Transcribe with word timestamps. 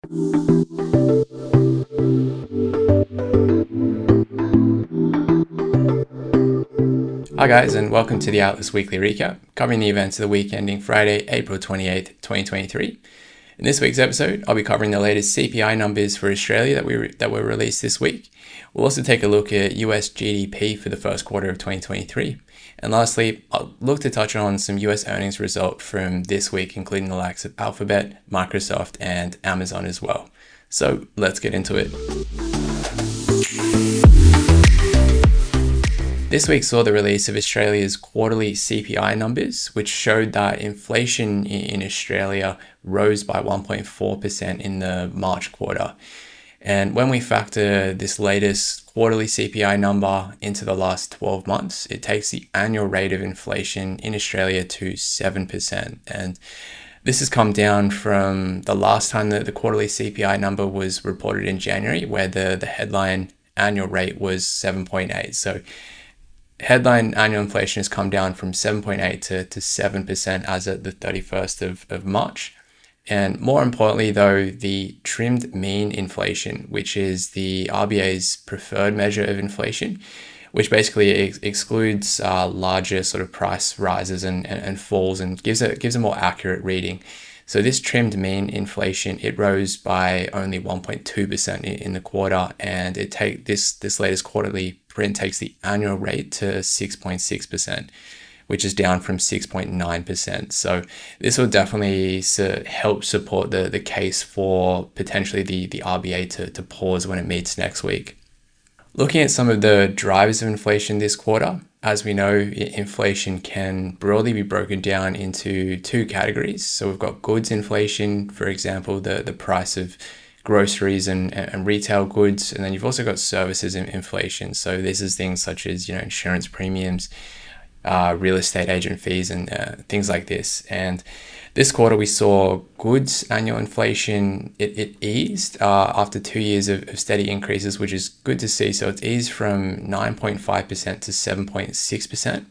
Hi 0.00 0.06
guys 7.48 7.74
and 7.74 7.90
welcome 7.90 8.20
to 8.20 8.30
the 8.30 8.40
Atlas 8.40 8.72
Weekly 8.72 8.98
Recap, 8.98 9.40
covering 9.56 9.80
the 9.80 9.90
events 9.90 10.20
of 10.20 10.22
the 10.22 10.28
week 10.28 10.52
ending 10.52 10.80
Friday, 10.80 11.26
April 11.28 11.58
28th, 11.58 12.20
2023. 12.22 13.00
In 13.58 13.64
this 13.64 13.80
week's 13.80 13.98
episode, 13.98 14.44
I'll 14.46 14.54
be 14.54 14.62
covering 14.62 14.92
the 14.92 15.00
latest 15.00 15.36
CPI 15.36 15.76
numbers 15.76 16.16
for 16.16 16.30
Australia 16.30 16.76
that 16.76 16.84
we 16.84 16.94
re- 16.94 17.14
that 17.18 17.32
were 17.32 17.42
released 17.42 17.82
this 17.82 18.00
week. 18.00 18.30
We'll 18.72 18.84
also 18.84 19.02
take 19.02 19.24
a 19.24 19.28
look 19.28 19.52
at 19.52 19.74
US 19.74 20.08
GDP 20.08 20.78
for 20.78 20.90
the 20.90 20.96
first 20.96 21.24
quarter 21.24 21.48
of 21.50 21.58
2023. 21.58 22.36
And 22.78 22.92
lastly, 22.92 23.44
I'll 23.50 23.74
look 23.80 23.98
to 24.02 24.10
touch 24.10 24.36
on 24.36 24.58
some 24.58 24.78
US 24.78 25.08
earnings 25.08 25.40
result 25.40 25.82
from 25.82 26.22
this 26.24 26.52
week, 26.52 26.76
including 26.76 27.08
the 27.08 27.16
likes 27.16 27.44
of 27.44 27.52
Alphabet, 27.58 28.22
Microsoft, 28.30 28.96
and 29.00 29.36
Amazon 29.42 29.86
as 29.86 30.00
well. 30.00 30.30
So 30.68 31.08
let's 31.16 31.40
get 31.40 31.52
into 31.52 31.74
it. 31.74 32.57
This 36.30 36.46
week 36.46 36.62
saw 36.62 36.82
the 36.82 36.92
release 36.92 37.30
of 37.30 37.36
Australia's 37.36 37.96
quarterly 37.96 38.52
CPI 38.52 39.16
numbers, 39.16 39.68
which 39.68 39.88
showed 39.88 40.34
that 40.34 40.60
inflation 40.60 41.46
in 41.46 41.82
Australia 41.82 42.58
rose 42.84 43.24
by 43.24 43.40
1.4% 43.40 44.60
in 44.60 44.80
the 44.80 45.10
March 45.14 45.50
quarter. 45.52 45.94
And 46.60 46.94
when 46.94 47.08
we 47.08 47.20
factor 47.20 47.94
this 47.94 48.18
latest 48.18 48.84
quarterly 48.84 49.24
CPI 49.24 49.80
number 49.80 50.36
into 50.42 50.66
the 50.66 50.74
last 50.74 51.12
12 51.12 51.46
months, 51.46 51.86
it 51.86 52.02
takes 52.02 52.30
the 52.30 52.46
annual 52.52 52.86
rate 52.86 53.14
of 53.14 53.22
inflation 53.22 53.98
in 54.00 54.14
Australia 54.14 54.64
to 54.64 54.92
7%. 54.92 55.98
And 56.08 56.38
this 57.04 57.20
has 57.20 57.30
come 57.30 57.54
down 57.54 57.88
from 57.88 58.62
the 58.62 58.74
last 58.74 59.10
time 59.10 59.30
that 59.30 59.46
the 59.46 59.52
quarterly 59.52 59.86
CPI 59.86 60.38
number 60.38 60.66
was 60.66 61.06
reported 61.06 61.46
in 61.46 61.58
January, 61.58 62.04
where 62.04 62.28
the, 62.28 62.54
the 62.60 62.66
headline 62.66 63.30
annual 63.56 63.88
rate 63.88 64.20
was 64.20 64.44
7.8. 64.44 65.34
So 65.34 65.62
headline 66.60 67.14
annual 67.14 67.42
inflation 67.42 67.80
has 67.80 67.88
come 67.88 68.10
down 68.10 68.34
from 68.34 68.52
7.8 68.52 69.20
to, 69.22 69.44
to 69.44 69.60
7% 69.60 70.44
as 70.44 70.68
at 70.68 70.84
the 70.84 70.92
31st 70.92 71.62
of, 71.62 71.86
of 71.88 72.04
March. 72.04 72.54
And 73.08 73.40
more 73.40 73.62
importantly, 73.62 74.10
though, 74.10 74.50
the 74.50 74.98
trimmed 75.02 75.54
mean 75.54 75.90
inflation, 75.92 76.66
which 76.68 76.96
is 76.96 77.30
the 77.30 77.70
RBA's 77.72 78.36
preferred 78.36 78.94
measure 78.94 79.24
of 79.24 79.38
inflation, 79.38 80.00
which 80.52 80.70
basically 80.70 81.14
ex- 81.14 81.38
excludes 81.38 82.20
uh, 82.20 82.46
larger 82.48 83.02
sort 83.02 83.22
of 83.22 83.32
price 83.32 83.78
rises 83.78 84.24
and, 84.24 84.46
and, 84.46 84.60
and 84.60 84.80
falls 84.80 85.20
and 85.20 85.42
gives 85.42 85.62
a, 85.62 85.74
gives 85.76 85.96
a 85.96 86.00
more 86.00 86.18
accurate 86.18 86.62
reading. 86.62 87.00
So 87.48 87.62
this 87.62 87.80
trimmed 87.80 88.14
mean 88.18 88.50
inflation, 88.50 89.18
it 89.22 89.38
rose 89.38 89.78
by 89.78 90.28
only 90.34 90.60
1.2% 90.60 91.64
in 91.64 91.94
the 91.94 92.00
quarter, 92.00 92.50
and 92.60 92.98
it 92.98 93.10
take 93.10 93.46
this 93.46 93.72
this 93.72 93.98
latest 93.98 94.24
quarterly 94.24 94.82
print 94.88 95.16
takes 95.16 95.38
the 95.38 95.54
annual 95.64 95.96
rate 95.96 96.30
to 96.32 96.58
6.6%, 96.58 97.88
which 98.48 98.66
is 98.66 98.74
down 98.74 99.00
from 99.00 99.16
6.9%. 99.16 100.52
So 100.52 100.82
this 101.20 101.38
will 101.38 101.46
definitely 101.46 102.22
help 102.66 103.02
support 103.02 103.50
the, 103.50 103.70
the 103.70 103.80
case 103.80 104.22
for 104.22 104.90
potentially 104.94 105.42
the, 105.42 105.64
the 105.68 105.82
RBA 105.86 106.28
to, 106.32 106.50
to 106.50 106.62
pause 106.62 107.06
when 107.06 107.18
it 107.18 107.26
meets 107.26 107.56
next 107.56 107.82
week. 107.82 108.18
Looking 108.92 109.22
at 109.22 109.30
some 109.30 109.48
of 109.48 109.62
the 109.62 109.90
drivers 109.94 110.42
of 110.42 110.48
inflation 110.48 110.98
this 110.98 111.16
quarter, 111.16 111.62
as 111.82 112.04
we 112.04 112.12
know, 112.12 112.36
inflation 112.36 113.40
can 113.40 113.90
broadly 113.92 114.32
be 114.32 114.42
broken 114.42 114.80
down 114.80 115.14
into 115.14 115.76
two 115.76 116.06
categories. 116.06 116.66
So 116.66 116.88
we've 116.88 116.98
got 116.98 117.22
goods 117.22 117.50
inflation, 117.50 118.30
for 118.30 118.48
example, 118.48 119.00
the, 119.00 119.22
the 119.22 119.32
price 119.32 119.76
of 119.76 119.96
groceries 120.42 121.06
and, 121.06 121.32
and 121.32 121.66
retail 121.66 122.04
goods. 122.04 122.52
And 122.52 122.64
then 122.64 122.72
you've 122.72 122.84
also 122.84 123.04
got 123.04 123.18
services 123.18 123.76
inflation. 123.76 124.54
So 124.54 124.82
this 124.82 125.00
is 125.00 125.16
things 125.16 125.42
such 125.42 125.66
as, 125.66 125.88
you 125.88 125.94
know, 125.94 126.00
insurance 126.00 126.48
premiums, 126.48 127.08
uh, 127.84 128.16
real 128.18 128.36
estate 128.36 128.68
agent 128.68 129.00
fees 129.00 129.30
and 129.30 129.52
uh, 129.52 129.76
things 129.88 130.08
like 130.08 130.26
this. 130.26 130.62
And 130.68 131.02
this 131.54 131.72
quarter, 131.72 131.96
we 131.96 132.06
saw 132.06 132.58
goods 132.78 133.24
annual 133.30 133.58
inflation, 133.58 134.54
it, 134.58 134.78
it 134.78 134.96
eased 135.02 135.60
uh, 135.60 135.92
after 135.94 136.20
two 136.20 136.40
years 136.40 136.68
of, 136.68 136.88
of, 136.88 136.98
steady 137.00 137.28
increases, 137.28 137.80
which 137.80 137.92
is 137.92 138.10
good 138.10 138.38
to 138.38 138.48
see. 138.48 138.72
So 138.72 138.88
it's 138.88 139.02
eased 139.02 139.32
from 139.32 139.78
9.5% 139.78 141.00
to 141.00 141.10
7.6%. 141.10 142.46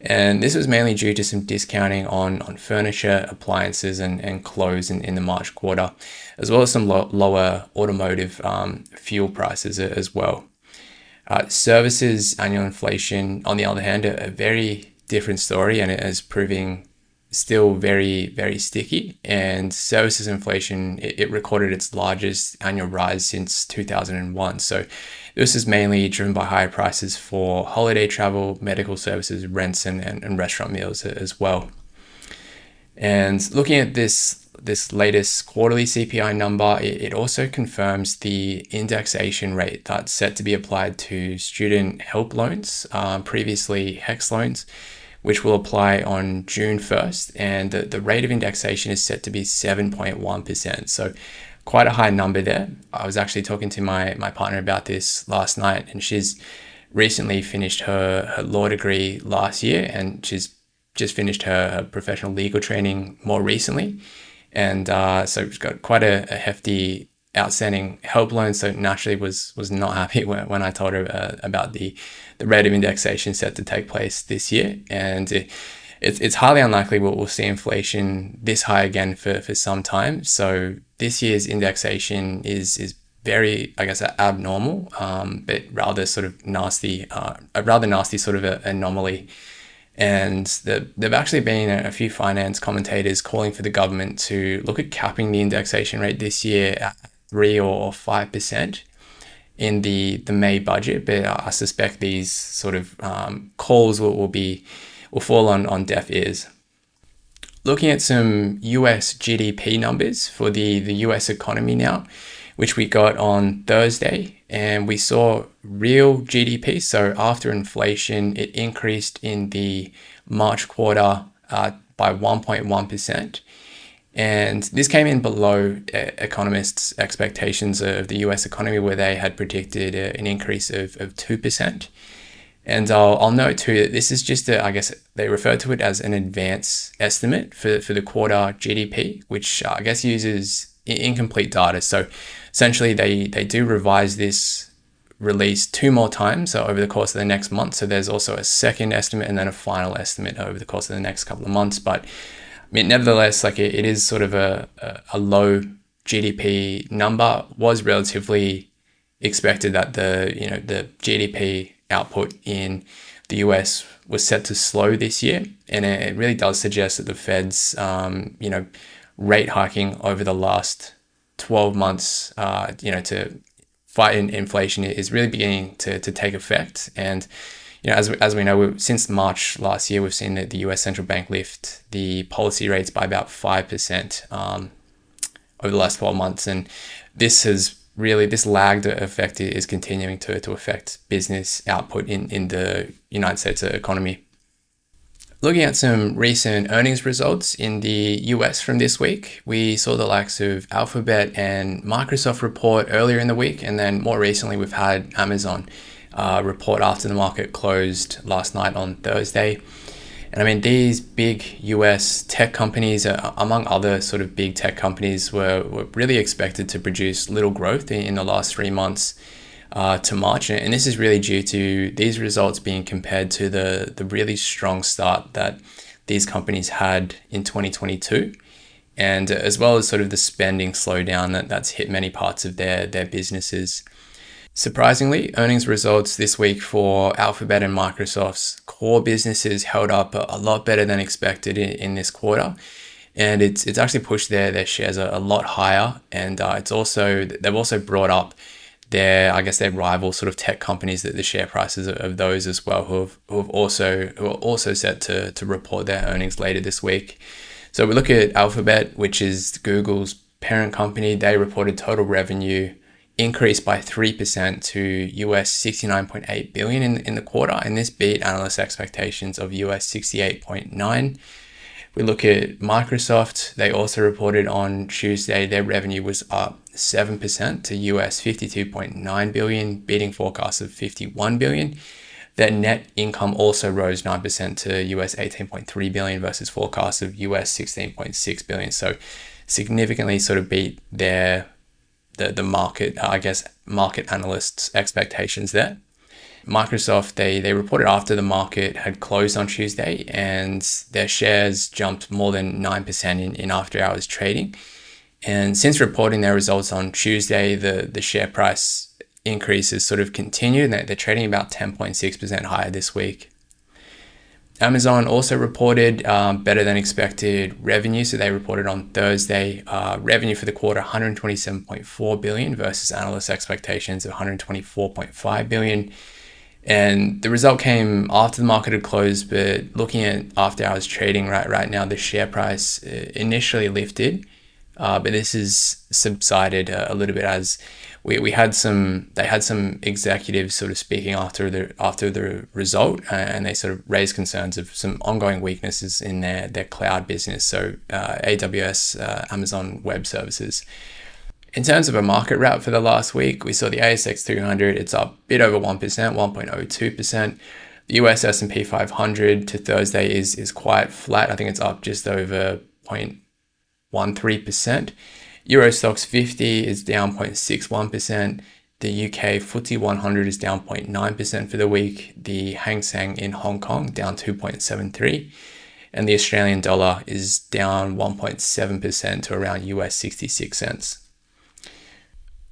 And 0.00 0.42
this 0.42 0.54
was 0.54 0.68
mainly 0.68 0.92
due 0.92 1.14
to 1.14 1.24
some 1.24 1.40
discounting 1.40 2.06
on, 2.06 2.42
on 2.42 2.58
furniture, 2.58 3.24
appliances, 3.30 3.98
and, 3.98 4.20
and 4.22 4.44
clothes 4.44 4.90
in, 4.90 5.00
in 5.02 5.14
the 5.14 5.22
March 5.22 5.54
quarter, 5.54 5.92
as 6.36 6.50
well 6.50 6.60
as 6.60 6.70
some 6.70 6.86
lo- 6.86 7.08
lower 7.12 7.70
automotive 7.74 8.40
um, 8.44 8.84
fuel 8.96 9.30
prices 9.30 9.78
as 9.78 10.14
well. 10.14 10.44
Uh, 11.28 11.48
services 11.48 12.38
annual 12.38 12.64
inflation, 12.64 13.42
on 13.44 13.56
the 13.56 13.64
other 13.64 13.82
hand, 13.82 14.04
a, 14.04 14.26
a 14.26 14.30
very 14.30 14.94
different 15.08 15.40
story, 15.40 15.80
and 15.80 15.90
it 15.90 16.00
is 16.00 16.20
proving 16.20 16.86
still 17.30 17.74
very, 17.74 18.28
very 18.28 18.58
sticky. 18.58 19.18
And 19.24 19.72
services 19.72 20.26
inflation, 20.26 20.98
it, 21.00 21.20
it, 21.20 21.30
recorded 21.30 21.72
its 21.72 21.94
largest 21.94 22.56
annual 22.60 22.86
rise 22.86 23.26
since 23.26 23.66
2001. 23.66 24.58
So 24.60 24.86
this 25.34 25.54
is 25.54 25.66
mainly 25.66 26.08
driven 26.08 26.32
by 26.32 26.46
higher 26.46 26.68
prices 26.68 27.16
for 27.16 27.64
holiday 27.66 28.06
travel, 28.06 28.58
medical 28.60 28.96
services, 28.96 29.46
rents, 29.46 29.84
and, 29.84 30.00
and, 30.00 30.24
and 30.24 30.38
restaurant 30.38 30.72
meals 30.72 31.04
as 31.04 31.38
well. 31.38 31.70
And 32.96 33.54
looking 33.54 33.78
at 33.78 33.94
this 33.94 34.46
this 34.66 34.92
latest 34.92 35.46
quarterly 35.46 35.84
CPI 35.84 36.36
number, 36.36 36.78
it, 36.80 37.00
it 37.00 37.14
also 37.14 37.48
confirms 37.48 38.16
the 38.16 38.66
indexation 38.70 39.54
rate 39.54 39.84
that's 39.84 40.12
set 40.12 40.36
to 40.36 40.42
be 40.42 40.54
applied 40.54 40.98
to 40.98 41.38
student 41.38 42.02
help 42.02 42.34
loans, 42.34 42.86
um, 42.92 43.22
previously 43.22 43.94
HECS 43.94 44.32
loans, 44.32 44.66
which 45.22 45.44
will 45.44 45.54
apply 45.54 46.02
on 46.02 46.44
June 46.46 46.78
1st. 46.78 47.32
And 47.36 47.70
the, 47.70 47.82
the 47.82 48.00
rate 48.00 48.24
of 48.24 48.30
indexation 48.30 48.92
is 48.92 49.02
set 49.02 49.22
to 49.24 49.30
be 49.30 49.42
7.1%. 49.42 50.88
So 50.88 51.12
quite 51.64 51.86
a 51.86 51.90
high 51.90 52.10
number 52.10 52.42
there. 52.42 52.70
I 52.92 53.06
was 53.06 53.16
actually 53.16 53.42
talking 53.42 53.68
to 53.70 53.80
my, 53.80 54.14
my 54.14 54.30
partner 54.30 54.58
about 54.58 54.86
this 54.86 55.28
last 55.28 55.58
night, 55.58 55.86
and 55.90 56.02
she's 56.02 56.40
recently 56.92 57.42
finished 57.42 57.82
her, 57.82 58.32
her 58.36 58.42
law 58.42 58.68
degree 58.68 59.20
last 59.22 59.62
year, 59.62 59.90
and 59.92 60.24
she's 60.24 60.55
just 60.96 61.14
finished 61.14 61.44
her, 61.44 61.86
professional 61.90 62.32
legal 62.32 62.60
training 62.60 63.18
more 63.24 63.42
recently 63.42 64.00
and 64.56 64.88
uh, 64.88 65.26
so 65.26 65.44
she's 65.44 65.58
got 65.58 65.82
quite 65.82 66.02
a, 66.02 66.26
a, 66.32 66.36
hefty 66.36 67.10
outstanding 67.36 67.98
help 68.02 68.32
loan. 68.32 68.54
So 68.54 68.72
naturally 68.72 69.14
was 69.14 69.52
was 69.54 69.70
not 69.70 69.94
happy 69.94 70.24
when, 70.30 70.48
when 70.48 70.62
I 70.62 70.70
told 70.70 70.94
her 70.94 71.06
uh, 71.10 71.36
about 71.42 71.74
the 71.74 71.94
the 72.38 72.46
rate 72.46 72.66
of 72.66 72.72
indexation 72.72 73.34
set 73.34 73.54
to 73.56 73.64
take 73.64 73.86
place 73.86 74.22
this 74.22 74.50
year, 74.50 74.78
and 74.88 75.30
it, 75.30 75.50
it's 76.00 76.20
it's 76.20 76.36
highly 76.36 76.62
unlikely 76.62 76.98
we'll, 76.98 77.14
we'll 77.14 77.26
see 77.26 77.44
inflation 77.44 78.38
this 78.42 78.62
high 78.62 78.82
again 78.82 79.14
for, 79.14 79.42
for 79.42 79.54
some 79.54 79.82
time. 79.82 80.24
So 80.24 80.76
this 80.96 81.22
year's 81.22 81.46
indexation 81.46 82.42
is 82.44 82.78
is 82.78 82.94
very, 83.24 83.74
I 83.76 83.84
guess, 83.84 84.00
abnormal, 84.00 84.88
um, 85.00 85.42
but 85.44 85.64
rather 85.72 86.06
sort 86.06 86.24
of 86.24 86.46
nasty, 86.46 87.10
uh, 87.10 87.34
a 87.56 87.62
rather 87.62 87.86
nasty 87.86 88.18
sort 88.18 88.36
of 88.36 88.44
a, 88.44 88.60
anomaly 88.64 89.28
and 89.96 90.46
there 90.64 90.86
have 91.00 91.14
actually 91.14 91.40
been 91.40 91.70
a 91.70 91.90
few 91.90 92.10
finance 92.10 92.60
commentators 92.60 93.22
calling 93.22 93.52
for 93.52 93.62
the 93.62 93.70
government 93.70 94.18
to 94.18 94.62
look 94.66 94.78
at 94.78 94.90
capping 94.90 95.32
the 95.32 95.40
indexation 95.40 96.00
rate 96.00 96.18
this 96.18 96.44
year 96.44 96.76
at 96.80 96.96
3 97.28 97.58
or 97.58 97.92
5% 97.92 98.82
in 99.56 99.82
the, 99.82 100.18
the 100.18 100.32
May 100.34 100.58
budget. 100.58 101.06
But 101.06 101.24
I 101.24 101.48
suspect 101.48 102.00
these 102.00 102.30
sort 102.30 102.74
of 102.74 102.94
um, 103.02 103.52
calls 103.56 103.98
will, 103.98 104.14
will, 104.14 104.28
be, 104.28 104.64
will 105.10 105.22
fall 105.22 105.48
on, 105.48 105.66
on 105.66 105.86
deaf 105.86 106.10
ears. 106.10 106.46
Looking 107.64 107.90
at 107.90 108.02
some 108.02 108.58
US 108.60 109.14
GDP 109.14 109.80
numbers 109.80 110.28
for 110.28 110.50
the, 110.50 110.78
the 110.80 110.94
US 111.06 111.30
economy 111.30 111.74
now, 111.74 112.04
which 112.56 112.76
we 112.76 112.86
got 112.86 113.16
on 113.16 113.64
Thursday 113.64 114.35
and 114.48 114.86
we 114.86 114.96
saw 114.96 115.44
real 115.62 116.20
GDP. 116.20 116.80
So 116.80 117.14
after 117.16 117.50
inflation, 117.50 118.36
it 118.36 118.50
increased 118.54 119.18
in 119.22 119.50
the 119.50 119.92
March 120.28 120.68
quarter 120.68 121.24
uh, 121.50 121.72
by 121.96 122.14
1.1%. 122.14 123.40
And 124.14 124.62
this 124.62 124.88
came 124.88 125.06
in 125.06 125.20
below 125.20 125.78
uh, 125.92 125.98
economists' 126.18 126.94
expectations 126.98 127.82
of 127.82 128.08
the 128.08 128.18
US 128.18 128.46
economy, 128.46 128.78
where 128.78 128.96
they 128.96 129.16
had 129.16 129.36
predicted 129.36 129.94
uh, 129.94 130.18
an 130.18 130.26
increase 130.26 130.70
of, 130.70 130.96
of 131.00 131.14
2%. 131.14 131.88
And 132.64 132.90
I'll, 132.90 133.18
I'll 133.18 133.30
note 133.30 133.58
too 133.58 133.80
that 133.82 133.92
this 133.92 134.10
is 134.10 134.22
just, 134.22 134.48
a, 134.48 134.64
I 134.64 134.70
guess 134.72 134.92
they 135.14 135.28
refer 135.28 135.56
to 135.58 135.72
it 135.72 135.80
as 135.80 136.00
an 136.00 136.14
advance 136.14 136.92
estimate 136.98 137.54
for, 137.54 137.80
for 137.80 137.92
the 137.94 138.02
quarter 138.02 138.56
GDP, 138.58 139.22
which 139.28 139.62
I 139.64 139.82
guess 139.82 140.04
uses 140.04 140.74
incomplete 140.86 141.50
data. 141.50 141.80
So 141.80 142.06
essentially, 142.52 142.94
they, 142.94 143.26
they 143.26 143.44
do 143.44 143.64
revise 143.64 144.16
this 144.16 144.70
release 145.18 145.66
two 145.66 145.90
more 145.90 146.10
times 146.10 146.50
so 146.50 146.66
over 146.66 146.78
the 146.78 146.86
course 146.86 147.14
of 147.14 147.18
the 147.18 147.24
next 147.24 147.50
month. 147.50 147.74
So 147.74 147.86
there's 147.86 148.08
also 148.08 148.34
a 148.36 148.44
second 148.44 148.92
estimate 148.92 149.28
and 149.28 149.38
then 149.38 149.48
a 149.48 149.52
final 149.52 149.96
estimate 149.96 150.36
over 150.36 150.58
the 150.58 150.64
course 150.64 150.90
of 150.90 150.96
the 150.96 151.00
next 151.00 151.24
couple 151.24 151.44
of 151.44 151.50
months. 151.50 151.78
But 151.78 152.04
I 152.04 152.68
mean, 152.70 152.88
nevertheless, 152.88 153.42
like 153.44 153.58
it, 153.58 153.74
it 153.74 153.84
is 153.84 154.06
sort 154.06 154.22
of 154.22 154.34
a, 154.34 154.68
a, 154.78 155.00
a 155.14 155.18
low 155.18 155.62
GDP 156.04 156.90
number 156.90 157.44
was 157.56 157.82
relatively 157.82 158.70
expected 159.20 159.72
that 159.72 159.94
the 159.94 160.32
you 160.36 160.48
know 160.48 160.58
the 160.58 160.88
GDP 161.02 161.72
output 161.90 162.34
in 162.44 162.84
the 163.28 163.36
US 163.36 163.84
was 164.06 164.26
set 164.26 164.44
to 164.44 164.54
slow 164.54 164.96
this 164.96 165.22
year, 165.22 165.44
and 165.68 165.84
it 165.84 166.16
really 166.16 166.34
does 166.34 166.60
suggest 166.60 166.98
that 166.98 167.06
the 167.06 167.14
Fed's 167.14 167.76
um, 167.78 168.36
you 168.38 168.50
know 168.50 168.66
rate 169.16 169.50
hiking 169.50 169.98
over 170.00 170.22
the 170.24 170.34
last 170.34 170.94
12 171.38 171.74
months, 171.74 172.32
uh, 172.36 172.72
you 172.80 172.90
know, 172.90 173.00
to 173.02 173.38
fight 173.86 174.16
in 174.16 174.28
inflation 174.28 174.84
is 174.84 175.10
really 175.12 175.28
beginning 175.28 175.74
to, 175.76 175.98
to 175.98 176.12
take 176.12 176.34
effect. 176.34 176.90
And, 176.96 177.26
you 177.82 177.90
know, 177.90 177.96
as, 177.96 178.10
as 178.10 178.34
we 178.34 178.44
know, 178.44 178.76
since 178.76 179.08
March 179.08 179.58
last 179.58 179.90
year, 179.90 180.02
we've 180.02 180.14
seen 180.14 180.34
that 180.34 180.50
the 180.50 180.58
US 180.58 180.82
central 180.82 181.06
bank 181.06 181.30
lift 181.30 181.82
the 181.92 182.24
policy 182.24 182.68
rates 182.68 182.90
by 182.90 183.04
about 183.04 183.28
5% 183.28 184.32
um, 184.32 184.70
over 185.62 185.70
the 185.70 185.78
last 185.78 185.98
12 185.98 186.14
months. 186.14 186.46
And 186.46 186.68
this 187.14 187.44
has 187.44 187.76
really, 187.96 188.26
this 188.26 188.44
lagged 188.44 188.84
effect 188.84 189.40
is 189.40 189.64
continuing 189.64 190.18
to, 190.18 190.40
to 190.40 190.52
affect 190.52 190.98
business 191.08 191.66
output 191.66 192.06
in, 192.06 192.28
in 192.30 192.48
the 192.48 192.92
United 193.10 193.38
States 193.38 193.62
economy. 193.62 194.25
Looking 195.46 195.62
at 195.62 195.76
some 195.76 196.16
recent 196.16 196.72
earnings 196.72 197.06
results 197.06 197.54
in 197.54 197.78
the 197.78 198.18
US 198.34 198.60
from 198.60 198.78
this 198.78 198.98
week, 198.98 199.42
we 199.44 199.76
saw 199.76 199.96
the 199.96 200.04
likes 200.04 200.40
of 200.40 200.66
Alphabet 200.72 201.38
and 201.38 201.84
Microsoft 201.84 202.42
report 202.42 202.88
earlier 202.90 203.20
in 203.20 203.28
the 203.28 203.34
week, 203.36 203.62
and 203.62 203.78
then 203.78 204.02
more 204.02 204.18
recently, 204.18 204.56
we've 204.56 204.72
had 204.72 205.12
Amazon 205.16 205.68
uh, 206.14 206.42
report 206.44 206.82
after 206.82 207.06
the 207.06 207.14
market 207.14 207.52
closed 207.52 208.18
last 208.24 208.56
night 208.56 208.74
on 208.74 208.96
Thursday. 208.96 209.60
And 210.32 210.42
I 210.42 210.44
mean, 210.44 210.62
these 210.62 211.00
big 211.00 211.44
US 211.60 212.24
tech 212.24 212.52
companies, 212.52 213.06
uh, 213.06 213.32
among 213.36 213.68
other 213.68 214.00
sort 214.00 214.22
of 214.22 214.34
big 214.34 214.56
tech 214.56 214.76
companies, 214.76 215.32
were, 215.32 215.62
were 215.62 215.84
really 215.94 216.16
expected 216.16 216.68
to 216.70 216.80
produce 216.80 217.30
little 217.30 217.52
growth 217.52 217.92
in, 217.92 218.02
in 218.02 218.14
the 218.16 218.24
last 218.24 218.52
three 218.52 218.70
months 218.70 219.14
uh, 219.72 219.98
to 219.98 220.14
March. 220.14 220.50
And 220.50 220.72
this 220.72 220.86
is 220.86 220.98
really 220.98 221.18
due 221.18 221.42
to 221.42 221.90
these 221.90 222.18
results 222.18 222.58
being 222.58 222.84
compared 222.84 223.30
to 223.32 223.48
the, 223.48 223.92
the 223.94 224.04
really 224.04 224.36
strong 224.36 224.82
start 224.82 225.34
that 225.34 225.60
these 226.06 226.26
companies 226.26 226.68
had 226.68 227.16
in 227.30 227.44
2022. 227.44 228.34
And 228.96 229.30
as 229.30 229.58
well 229.58 229.76
as 229.76 229.88
sort 229.88 230.00
of 230.00 230.10
the 230.10 230.16
spending 230.16 230.72
slowdown 230.72 231.32
that, 231.32 231.48
that's 231.48 231.70
hit 231.70 231.90
many 231.90 232.08
parts 232.08 232.44
of 232.44 232.56
their, 232.56 232.86
their 232.86 233.04
businesses. 233.04 233.82
Surprisingly, 234.54 235.34
earnings 235.36 235.68
results 235.68 236.16
this 236.16 236.38
week 236.38 236.62
for 236.62 237.18
Alphabet 237.20 237.62
and 237.62 237.76
Microsoft's 237.76 238.60
core 238.60 239.02
businesses 239.02 239.64
held 239.64 239.90
up 239.90 240.14
a, 240.14 240.38
lot 240.38 240.64
better 240.64 240.86
than 240.86 240.98
expected 240.98 241.58
in, 241.58 241.70
in, 241.72 241.94
this 241.94 242.10
quarter. 242.10 242.54
And 243.14 243.42
it's, 243.42 243.66
it's 243.66 243.76
actually 243.76 244.00
pushed 244.00 244.30
their, 244.30 244.50
their 244.50 244.64
shares 244.64 244.96
a, 244.96 245.10
a 245.12 245.20
lot 245.20 245.44
higher. 245.44 246.00
And 246.10 246.40
uh, 246.40 246.54
it's 246.56 246.72
also, 246.72 247.26
they've 247.26 247.54
also 247.54 247.78
brought 247.78 248.08
up 248.08 248.32
their 248.90 249.32
I 249.32 249.42
guess 249.42 249.58
their 249.58 249.70
rival 249.70 250.12
sort 250.12 250.28
of 250.28 250.36
tech 250.36 250.60
companies 250.60 251.02
that 251.02 251.16
the 251.16 251.22
share 251.22 251.46
prices 251.46 251.88
of 251.88 252.16
those 252.16 252.46
as 252.46 252.64
well 252.64 252.84
who 252.84 253.00
have, 253.00 253.18
who 253.28 253.38
have 253.38 253.50
also 253.50 254.06
who 254.16 254.26
are 254.26 254.34
also 254.34 254.74
set 254.74 255.00
to 255.02 255.32
to 255.32 255.46
report 255.46 255.86
their 255.86 256.04
earnings 256.04 256.38
later 256.38 256.60
this 256.60 256.82
week. 256.82 257.18
So 257.72 257.86
we 257.86 257.94
look 257.94 258.08
at 258.08 258.32
Alphabet, 258.34 258.96
which 258.96 259.20
is 259.20 259.58
Google's 259.58 260.14
parent 260.40 260.72
company. 260.72 261.14
They 261.14 261.36
reported 261.36 261.76
total 261.76 262.04
revenue 262.04 262.74
increased 263.18 263.64
by 263.64 263.78
3% 263.78 264.62
to 264.62 264.80
US 264.80 265.50
69.8 265.50 266.52
billion 266.52 266.82
in, 266.82 266.98
in 266.98 267.14
the 267.14 267.22
quarter 267.22 267.58
and 267.64 267.76
this 267.76 267.88
beat 267.88 268.22
analyst 268.22 268.58
expectations 268.58 269.38
of 269.38 269.54
US 269.54 269.86
68.9 269.86 271.18
we 271.96 272.02
look 272.02 272.24
at 272.26 272.58
Microsoft, 272.58 273.54
they 273.54 273.70
also 273.70 274.02
reported 274.02 274.46
on 274.46 274.86
Tuesday 274.86 275.46
their 275.46 275.64
revenue 275.64 276.02
was 276.02 276.22
up 276.30 276.60
7% 276.74 277.62
to 277.64 277.74
US 277.74 278.20
52.9 278.20 279.32
billion, 279.32 279.78
beating 279.78 280.12
forecasts 280.12 280.60
of 280.60 280.70
51 280.70 281.38
billion. 281.38 281.78
Their 282.36 282.50
net 282.50 282.88
income 282.96 283.34
also 283.34 283.70
rose 283.70 284.02
9% 284.02 284.56
to 284.58 284.82
US 284.84 285.14
18.3 285.14 285.92
billion 285.92 286.20
versus 286.20 286.50
forecasts 286.50 287.00
of 287.00 287.14
US 287.16 287.58
16.6 287.58 288.46
billion. 288.46 288.70
So 288.70 288.96
significantly 289.46 290.18
sort 290.18 290.38
of 290.38 290.50
beat 290.50 290.78
their 290.92 291.46
the, 292.18 292.32
the 292.32 292.42
market, 292.42 292.98
I 293.02 293.18
guess, 293.18 293.44
market 293.64 294.10
analysts' 294.12 294.70
expectations 294.74 295.52
there. 295.52 295.78
Microsoft, 296.46 297.14
they, 297.14 297.40
they 297.40 297.52
reported 297.52 297.88
after 297.88 298.14
the 298.14 298.22
market 298.22 298.76
had 298.76 299.00
closed 299.00 299.36
on 299.36 299.48
Tuesday 299.48 300.04
and 300.08 300.62
their 300.92 301.08
shares 301.08 301.68
jumped 301.68 302.10
more 302.10 302.30
than 302.30 302.62
9% 302.62 303.20
in, 303.20 303.34
in 303.34 303.50
after 303.50 303.82
hours 303.82 304.06
trading. 304.06 304.54
And 305.24 305.56
since 305.56 305.80
reporting 305.80 306.20
their 306.20 306.34
results 306.34 306.72
on 306.72 306.92
Tuesday, 306.92 307.56
the, 307.56 307.88
the 307.90 308.00
share 308.00 308.28
price 308.28 308.94
increases 309.24 309.84
sort 309.84 309.98
of 309.98 310.12
continued. 310.12 310.72
They're, 310.72 310.84
they're 310.84 310.96
trading 310.96 311.26
about 311.26 311.50
10.6% 311.50 312.44
higher 312.44 312.70
this 312.70 312.94
week. 312.94 313.30
Amazon 314.60 315.06
also 315.06 315.36
reported 315.36 316.06
um, 316.06 316.42
better 316.42 316.64
than 316.64 316.76
expected 316.76 317.56
revenue. 317.60 318.04
So 318.04 318.16
they 318.16 318.30
reported 318.30 318.66
on 318.66 318.88
Thursday 318.90 319.62
uh, 319.66 319.98
revenue 320.00 320.34
for 320.34 320.46
the 320.46 320.52
quarter 320.52 320.80
127.4 320.80 322.20
billion 322.20 322.56
versus 322.56 322.90
analyst 322.90 323.28
expectations 323.28 324.06
of 324.06 324.12
124.5 324.12 325.48
billion. 325.48 325.92
And 326.66 327.22
the 327.22 327.30
result 327.30 327.60
came 327.60 328.10
after 328.10 328.40
the 328.40 328.46
market 328.46 328.72
had 328.72 328.82
closed, 328.82 329.30
but 329.30 329.64
looking 329.74 330.02
at 330.02 330.26
after 330.36 330.64
hours 330.64 330.84
trading 330.84 331.28
right 331.28 331.48
right 331.48 331.70
now, 331.70 331.84
the 331.84 331.96
share 331.96 332.26
price 332.26 332.84
uh, 332.84 333.12
initially 333.14 333.68
lifted, 333.68 334.26
uh, 334.76 334.98
but 334.98 335.12
this 335.12 335.32
has 335.32 335.84
subsided 335.90 336.68
a, 336.68 336.92
a, 336.92 336.94
little 336.94 337.14
bit 337.14 337.24
as 337.24 337.56
we, 338.02 338.18
we 338.18 338.32
had 338.32 338.52
some 338.54 339.10
they 339.14 339.26
had 339.26 339.44
some 339.44 339.78
executives 339.82 340.56
sort 340.56 340.72
of 340.72 340.76
speaking 340.76 341.14
after 341.14 341.48
the 341.50 341.72
after 341.78 342.10
the 342.10 342.48
result, 342.52 343.00
uh, 343.12 343.14
and 343.14 343.46
they 343.46 343.54
sort 343.54 343.74
of 343.74 343.82
raised 343.88 344.16
concerns 344.16 344.58
of 344.58 344.74
some 344.74 344.98
ongoing 345.02 345.40
weaknesses 345.40 346.00
in 346.00 346.20
their 346.20 346.48
their 346.48 346.64
cloud 346.64 347.06
business, 347.06 347.44
so 347.44 347.74
uh, 347.90 348.16
AWS, 348.24 349.00
uh, 349.00 349.24
Amazon 349.30 349.82
Web 349.84 350.04
Services. 350.04 350.64
In 351.56 351.62
terms 351.62 351.88
of 351.88 351.94
a 351.94 352.02
market 352.02 352.36
wrap 352.36 352.60
for 352.60 352.70
the 352.70 352.80
last 352.80 353.14
week, 353.14 353.42
we 353.42 353.54
saw 353.54 353.70
the 353.70 353.78
ASX 353.78 354.26
200, 354.26 354.76
it's 354.76 354.92
up 354.92 355.14
a 355.14 355.18
bit 355.26 355.40
over 355.40 355.58
1%, 355.58 355.80
1.02%. 355.80 357.38
The 357.86 357.94
US 357.94 358.24
S&P 358.24 358.62
500 358.62 359.48
to 359.48 359.56
Thursday 359.56 360.14
is, 360.14 360.34
is 360.34 360.52
quite 360.52 360.90
flat. 360.90 361.30
I 361.30 361.34
think 361.34 361.48
it's 361.48 361.60
up 361.60 361.80
just 361.80 362.06
over 362.06 362.60
0.13%. 362.90 364.90
Euro 365.46 365.68
Stoxx 365.68 366.04
50 366.04 366.66
is 366.66 366.84
down 366.84 367.16
0.61%. 367.16 368.42
The 368.80 369.06
UK 369.06 369.40
FTSE 369.40 369.78
100 369.78 370.26
is 370.26 370.36
down 370.36 370.60
0.9% 370.60 371.50
for 371.50 371.56
the 371.56 371.66
week. 371.66 372.12
The 372.22 372.52
Hang 372.52 372.82
Seng 372.82 373.16
in 373.16 373.32
Hong 373.32 373.60
Kong 373.60 373.86
down 373.86 374.16
2.73 374.16 375.32
and 375.94 376.06
the 376.06 376.12
Australian 376.12 376.60
dollar 376.60 377.02
is 377.06 377.38
down 377.38 377.96
1.7% 377.96 379.22
to 379.22 379.34
around 379.34 379.64
US 379.64 379.94
66 379.94 380.58
cents. 380.58 381.05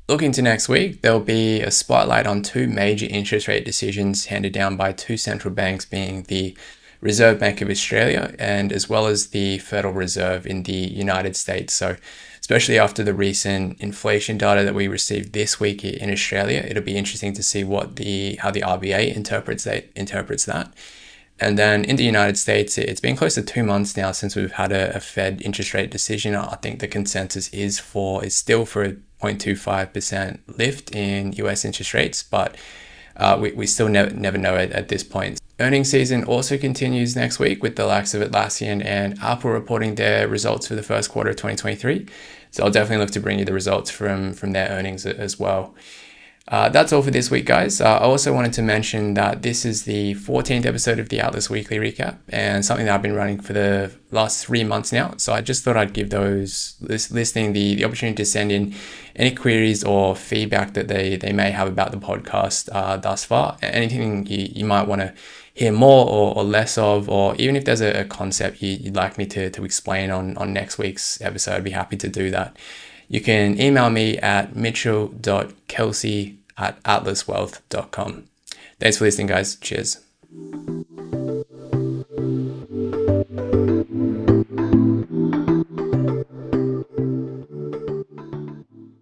Looking 0.06 0.32
to 0.32 0.42
next 0.42 0.68
week, 0.68 1.00
there'll 1.00 1.20
be 1.20 1.62
a 1.62 1.70
spotlight 1.70 2.26
on 2.26 2.42
two 2.42 2.68
major 2.68 3.06
interest 3.08 3.48
rate 3.48 3.64
decisions 3.64 4.26
handed 4.26 4.52
down 4.52 4.76
by 4.76 4.92
two 4.92 5.16
central 5.16 5.54
banks, 5.54 5.86
being 5.86 6.24
the 6.24 6.54
Reserve 7.00 7.38
Bank 7.38 7.62
of 7.62 7.70
Australia 7.70 8.34
and 8.38 8.70
as 8.70 8.86
well 8.86 9.06
as 9.06 9.28
the 9.28 9.58
Federal 9.58 9.94
Reserve 9.94 10.46
in 10.46 10.64
the 10.64 10.72
United 10.72 11.36
States. 11.36 11.72
So, 11.72 11.96
especially 12.38 12.78
after 12.78 13.02
the 13.02 13.14
recent 13.14 13.80
inflation 13.80 14.36
data 14.36 14.62
that 14.64 14.74
we 14.74 14.88
received 14.88 15.32
this 15.32 15.58
week 15.58 15.82
in 15.82 16.10
Australia, 16.10 16.62
it'll 16.68 16.82
be 16.82 16.98
interesting 16.98 17.32
to 17.32 17.42
see 17.42 17.64
what 17.64 17.96
the 17.96 18.36
how 18.36 18.50
the 18.50 18.60
RBA 18.60 19.16
interprets 19.16 19.64
that 19.64 19.88
interprets 19.96 20.44
that. 20.44 20.70
And 21.40 21.58
then 21.58 21.82
in 21.84 21.96
the 21.96 22.04
United 22.04 22.36
States, 22.36 22.76
it's 22.76 23.00
been 23.00 23.16
close 23.16 23.34
to 23.36 23.42
two 23.42 23.64
months 23.64 23.96
now 23.96 24.12
since 24.12 24.36
we've 24.36 24.52
had 24.52 24.70
a, 24.70 24.94
a 24.96 25.00
Fed 25.00 25.40
interest 25.42 25.72
rate 25.72 25.90
decision. 25.90 26.34
I 26.34 26.56
think 26.56 26.80
the 26.80 26.88
consensus 26.88 27.48
is 27.48 27.78
for 27.78 28.22
is 28.22 28.36
still 28.36 28.66
for 28.66 28.96
0.25% 29.22 30.40
lift 30.58 30.94
in 30.94 31.32
US 31.34 31.64
interest 31.64 31.94
rates, 31.94 32.22
but 32.22 32.56
uh, 33.16 33.38
we, 33.40 33.52
we 33.52 33.66
still 33.66 33.88
never, 33.88 34.10
never 34.14 34.38
know 34.38 34.56
it 34.56 34.72
at 34.72 34.88
this 34.88 35.02
point. 35.02 35.40
Earnings 35.60 35.88
season 35.90 36.24
also 36.24 36.58
continues 36.58 37.14
next 37.14 37.38
week 37.38 37.62
with 37.62 37.76
the 37.76 37.86
likes 37.86 38.12
of 38.12 38.28
Atlassian 38.28 38.84
and 38.84 39.16
Apple 39.20 39.52
reporting 39.52 39.94
their 39.94 40.26
results 40.26 40.66
for 40.66 40.74
the 40.74 40.82
first 40.82 41.10
quarter 41.10 41.30
of 41.30 41.36
2023. 41.36 42.06
So 42.50 42.64
I'll 42.64 42.70
definitely 42.70 43.04
look 43.04 43.12
to 43.12 43.20
bring 43.20 43.38
you 43.38 43.44
the 43.44 43.52
results 43.52 43.90
from, 43.90 44.32
from 44.32 44.52
their 44.52 44.68
earnings 44.70 45.06
as 45.06 45.38
well. 45.38 45.74
Uh, 46.46 46.68
that's 46.68 46.92
all 46.92 47.00
for 47.00 47.10
this 47.10 47.30
week, 47.30 47.46
guys. 47.46 47.80
Uh, 47.80 47.96
I 47.96 48.02
also 48.02 48.34
wanted 48.34 48.52
to 48.54 48.62
mention 48.62 49.14
that 49.14 49.40
this 49.40 49.64
is 49.64 49.84
the 49.84 50.14
14th 50.14 50.66
episode 50.66 50.98
of 50.98 51.08
the 51.08 51.18
Atlas 51.18 51.48
Weekly 51.48 51.78
Recap 51.78 52.18
and 52.28 52.62
something 52.62 52.84
that 52.84 52.94
I've 52.94 53.00
been 53.00 53.14
running 53.14 53.40
for 53.40 53.54
the 53.54 53.90
last 54.10 54.44
three 54.44 54.62
months 54.62 54.92
now. 54.92 55.14
So 55.16 55.32
I 55.32 55.40
just 55.40 55.64
thought 55.64 55.78
I'd 55.78 55.94
give 55.94 56.10
those 56.10 56.76
listening 56.80 57.54
the, 57.54 57.76
the 57.76 57.84
opportunity 57.86 58.16
to 58.16 58.26
send 58.26 58.52
in 58.52 58.74
any 59.16 59.34
queries 59.34 59.82
or 59.84 60.14
feedback 60.14 60.74
that 60.74 60.88
they, 60.88 61.16
they 61.16 61.32
may 61.32 61.50
have 61.50 61.66
about 61.66 61.92
the 61.92 61.96
podcast 61.96 62.68
uh, 62.72 62.98
thus 62.98 63.24
far. 63.24 63.56
Anything 63.62 64.26
you, 64.26 64.46
you 64.54 64.66
might 64.66 64.86
want 64.86 65.00
to 65.00 65.14
hear 65.54 65.72
more 65.72 66.06
or, 66.06 66.36
or, 66.36 66.44
less 66.44 66.76
of, 66.76 67.08
or 67.08 67.34
even 67.36 67.56
if 67.56 67.64
there's 67.64 67.80
a, 67.80 68.00
a 68.00 68.04
concept 68.04 68.60
you, 68.60 68.78
would 68.84 68.96
like 68.96 69.16
me 69.16 69.24
to, 69.24 69.48
to 69.48 69.64
explain 69.64 70.10
on, 70.10 70.36
on 70.36 70.52
next 70.52 70.76
week's 70.76 71.22
episode, 71.22 71.54
I'd 71.54 71.64
be 71.64 71.70
happy 71.70 71.96
to 71.96 72.08
do 72.08 72.30
that 72.32 72.58
you 73.14 73.20
can 73.20 73.60
email 73.60 73.90
me 73.90 74.18
at 74.18 74.56
mitchell.kelsey 74.56 76.36
at 76.58 76.82
atlaswealth.com. 76.82 78.24
Thanks 78.80 78.98
for 78.98 79.04
listening, 79.04 79.28
guys. 79.28 79.54
Cheers. 79.54 80.00